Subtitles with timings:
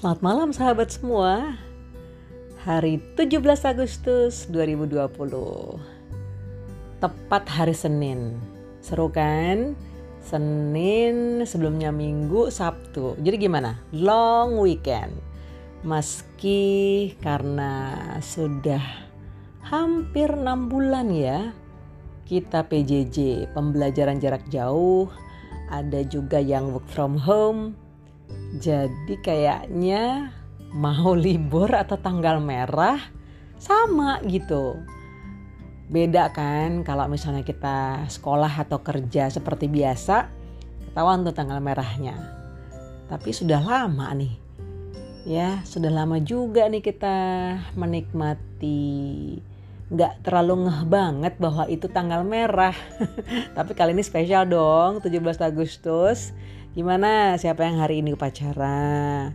[0.00, 1.60] Selamat malam sahabat semua.
[2.64, 3.36] Hari 17
[3.68, 4.96] Agustus 2020.
[7.04, 8.40] Tepat hari Senin.
[8.80, 9.76] Seru kan?
[10.24, 13.12] Senin sebelumnya Minggu, Sabtu.
[13.20, 13.76] Jadi gimana?
[13.92, 15.12] Long weekend.
[15.84, 18.80] Meski karena sudah
[19.68, 21.52] hampir 6 bulan ya
[22.24, 25.12] kita PJJ, pembelajaran jarak jauh,
[25.68, 27.76] ada juga yang work from home,
[28.58, 30.34] jadi kayaknya
[30.74, 32.98] mau libur atau tanggal merah
[33.60, 34.80] sama gitu.
[35.90, 40.30] Beda kan kalau misalnya kita sekolah atau kerja seperti biasa,
[40.90, 42.14] ketahuan tuh tanggal merahnya.
[43.10, 44.34] Tapi sudah lama nih.
[45.26, 47.16] Ya, sudah lama juga nih kita
[47.76, 49.36] menikmati
[49.90, 52.74] nggak terlalu ngeh banget bahwa itu tanggal merah.
[53.58, 56.30] Tapi kali ini spesial dong, 17 Agustus.
[56.70, 59.26] Gimana siapa yang hari ini upacara?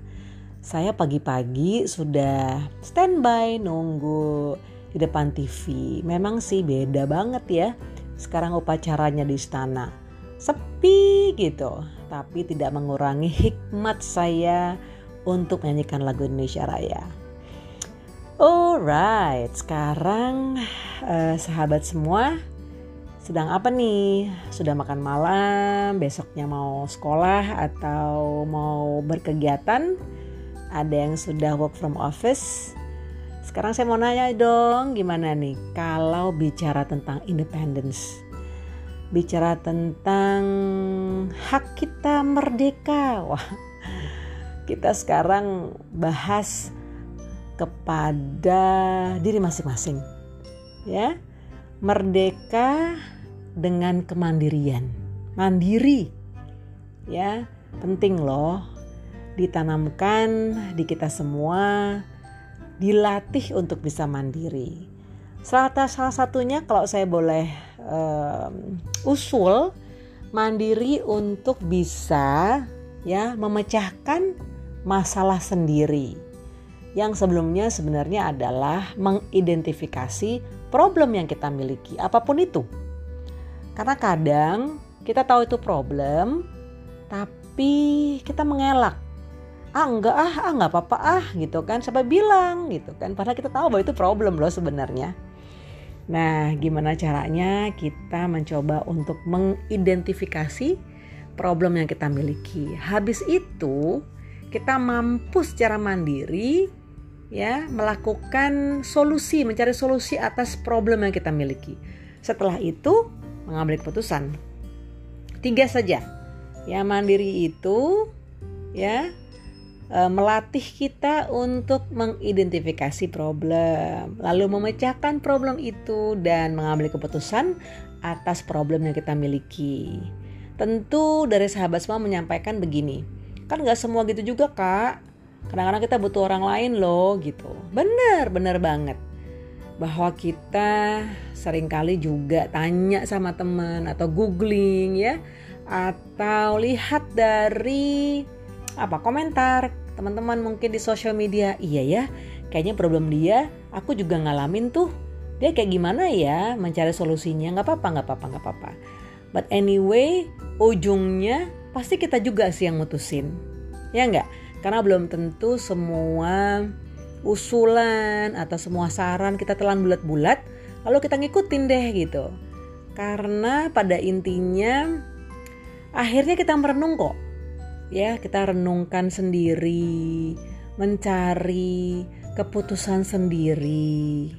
[0.63, 4.55] Saya pagi-pagi sudah standby nunggu
[4.95, 5.99] di depan TV.
[6.07, 7.69] Memang sih beda banget ya.
[8.15, 9.91] Sekarang upacaranya di istana.
[10.39, 11.83] Sepi gitu.
[12.07, 14.79] Tapi tidak mengurangi hikmat saya
[15.27, 17.03] untuk menyanyikan lagu Indonesia Raya.
[18.39, 20.55] Alright, sekarang
[21.03, 22.39] uh, sahabat semua
[23.25, 24.29] sedang apa nih?
[24.53, 29.97] Sudah makan malam, besoknya mau sekolah atau mau berkegiatan?
[30.69, 32.77] Ada yang sudah work from office?
[33.41, 38.13] Sekarang saya mau nanya dong, gimana nih kalau bicara tentang independence?
[39.09, 40.41] Bicara tentang
[41.33, 43.25] hak kita merdeka.
[43.25, 43.47] Wah.
[44.69, 46.69] Kita sekarang bahas
[47.57, 48.61] kepada
[49.17, 49.97] diri masing-masing.
[50.85, 51.17] Ya.
[51.81, 52.97] Merdeka
[53.55, 54.91] dengan kemandirian.
[55.39, 56.11] Mandiri.
[57.07, 57.47] Ya,
[57.79, 58.61] penting loh
[59.35, 61.99] ditanamkan di kita semua
[62.79, 64.87] dilatih untuk bisa mandiri.
[65.43, 67.47] Salah, salah satunya kalau saya boleh
[67.83, 69.71] um, usul
[70.33, 72.63] mandiri untuk bisa
[73.05, 74.35] ya memecahkan
[74.83, 76.17] masalah sendiri.
[76.95, 80.39] Yang sebelumnya sebenarnya adalah mengidentifikasi
[80.71, 82.63] problem yang kita miliki, apa pun itu
[83.75, 84.59] karena kadang
[85.03, 86.47] kita tahu itu problem,
[87.11, 88.97] tapi kita mengelak.
[89.75, 91.83] Ah enggak ah, ah enggak apa-apa ah gitu kan.
[91.83, 93.11] Siapa bilang gitu kan.
[93.13, 95.11] Padahal kita tahu bahwa itu problem loh sebenarnya.
[96.07, 100.79] Nah gimana caranya kita mencoba untuk mengidentifikasi
[101.35, 102.71] problem yang kita miliki.
[102.79, 103.99] Habis itu
[104.49, 106.71] kita mampu secara mandiri
[107.27, 111.75] ya melakukan solusi, mencari solusi atas problem yang kita miliki.
[112.23, 113.11] Setelah itu
[113.45, 114.33] mengambil keputusan.
[115.39, 116.01] Tiga saja.
[116.65, 118.09] Ya mandiri itu
[118.73, 119.13] ya
[119.89, 127.53] e, melatih kita untuk mengidentifikasi problem, lalu memecahkan problem itu dan mengambil keputusan
[128.01, 130.01] atas problem yang kita miliki.
[130.57, 133.05] Tentu dari sahabat semua menyampaikan begini,
[133.45, 135.05] kan nggak semua gitu juga kak.
[135.45, 137.53] Kadang-kadang kita butuh orang lain loh gitu.
[137.69, 138.97] Bener, bener banget
[139.75, 141.03] bahwa kita
[141.35, 145.19] sering kali juga tanya sama teman atau googling ya
[145.67, 148.23] atau lihat dari
[148.79, 151.59] apa komentar teman-teman mungkin di sosial media.
[151.59, 152.03] Iya ya
[152.51, 154.91] kayaknya problem dia aku juga ngalamin tuh.
[155.43, 157.51] Dia kayak gimana ya mencari solusinya?
[157.51, 158.71] Nggak apa-apa nggak apa-apa nggak apa-apa.
[159.35, 160.31] But anyway
[160.63, 163.35] ujungnya pasti kita juga sih yang mutusin.
[163.91, 164.27] Ya nggak?
[164.63, 166.63] Karena belum tentu semua
[167.25, 170.45] usulan atau semua saran kita telan bulat-bulat
[170.85, 172.25] lalu kita ngikutin deh gitu.
[172.93, 175.01] Karena pada intinya
[175.91, 177.17] akhirnya kita merenung kok.
[177.89, 180.37] Ya kita renungkan sendiri
[180.77, 182.05] mencari
[182.37, 184.31] keputusan sendiri.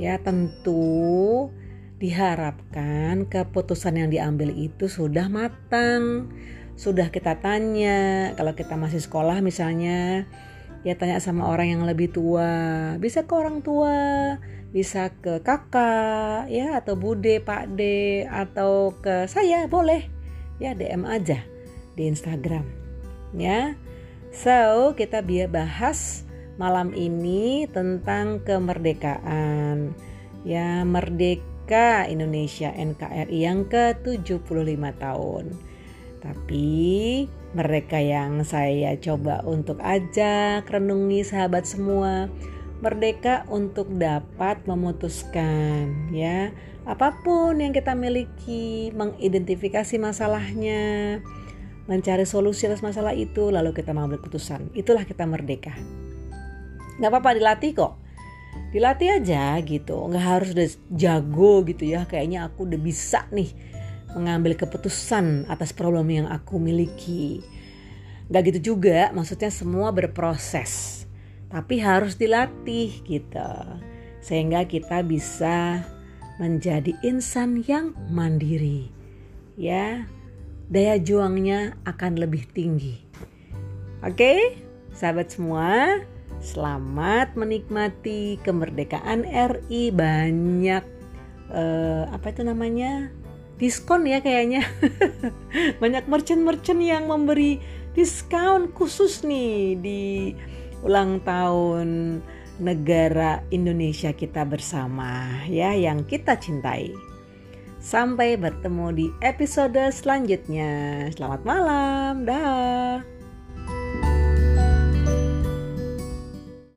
[0.00, 1.48] Ya tentu
[1.96, 6.28] diharapkan keputusan yang diambil itu sudah matang
[6.76, 8.32] sudah kita tanya.
[8.36, 10.28] Kalau kita masih sekolah misalnya
[10.86, 12.94] ya tanya sama orang yang lebih tua.
[13.02, 13.98] Bisa ke orang tua
[14.76, 20.04] bisa ke kakak ya atau bude pak de atau ke saya boleh.
[20.60, 21.40] Ya DM aja
[21.96, 22.68] di Instagram
[23.32, 23.72] ya.
[24.36, 26.28] So kita biar bahas
[26.60, 29.96] malam ini tentang kemerdekaan.
[30.46, 34.44] Ya merdeka Indonesia NKRI yang ke 75
[35.02, 35.44] tahun
[36.26, 42.26] tapi mereka yang saya coba untuk ajak renungi sahabat semua
[42.82, 46.50] merdeka untuk dapat memutuskan ya
[46.82, 51.18] apa pun yang kita miliki mengidentifikasi masalahnya
[51.86, 54.74] mencari solusi atas masalah itu, lalu kita mengambil keputusan.
[54.74, 55.74] Itulah kita merdeka.
[56.98, 57.94] Gak apa-apa dilatih kok.
[58.74, 62.04] Dilatih aja gitu, nggak harus udah jago gitu ya.
[62.04, 63.52] Kayaknya aku udah bisa nih
[64.16, 67.44] mengambil keputusan atas problem yang aku miliki.
[68.32, 71.04] Gak gitu juga, maksudnya semua berproses.
[71.52, 73.52] Tapi harus dilatih gitu.
[74.24, 75.84] Sehingga kita bisa
[76.40, 78.88] menjadi insan yang mandiri.
[79.60, 80.08] Ya,
[80.72, 82.98] daya juangnya akan lebih tinggi.
[84.02, 84.58] Oke,
[84.92, 86.00] sahabat semua,
[86.40, 90.84] selamat menikmati kemerdekaan RI banyak
[91.52, 93.08] eh, apa itu namanya
[93.56, 94.64] diskon ya kayaknya
[95.82, 97.60] banyak merchant-merchant yang memberi
[97.96, 100.02] diskon khusus nih di
[100.84, 102.20] ulang tahun
[102.60, 106.92] negara Indonesia kita bersama ya yang kita cintai.
[107.86, 111.06] Sampai bertemu di episode selanjutnya.
[111.14, 112.26] Selamat malam.
[112.26, 113.15] Dah.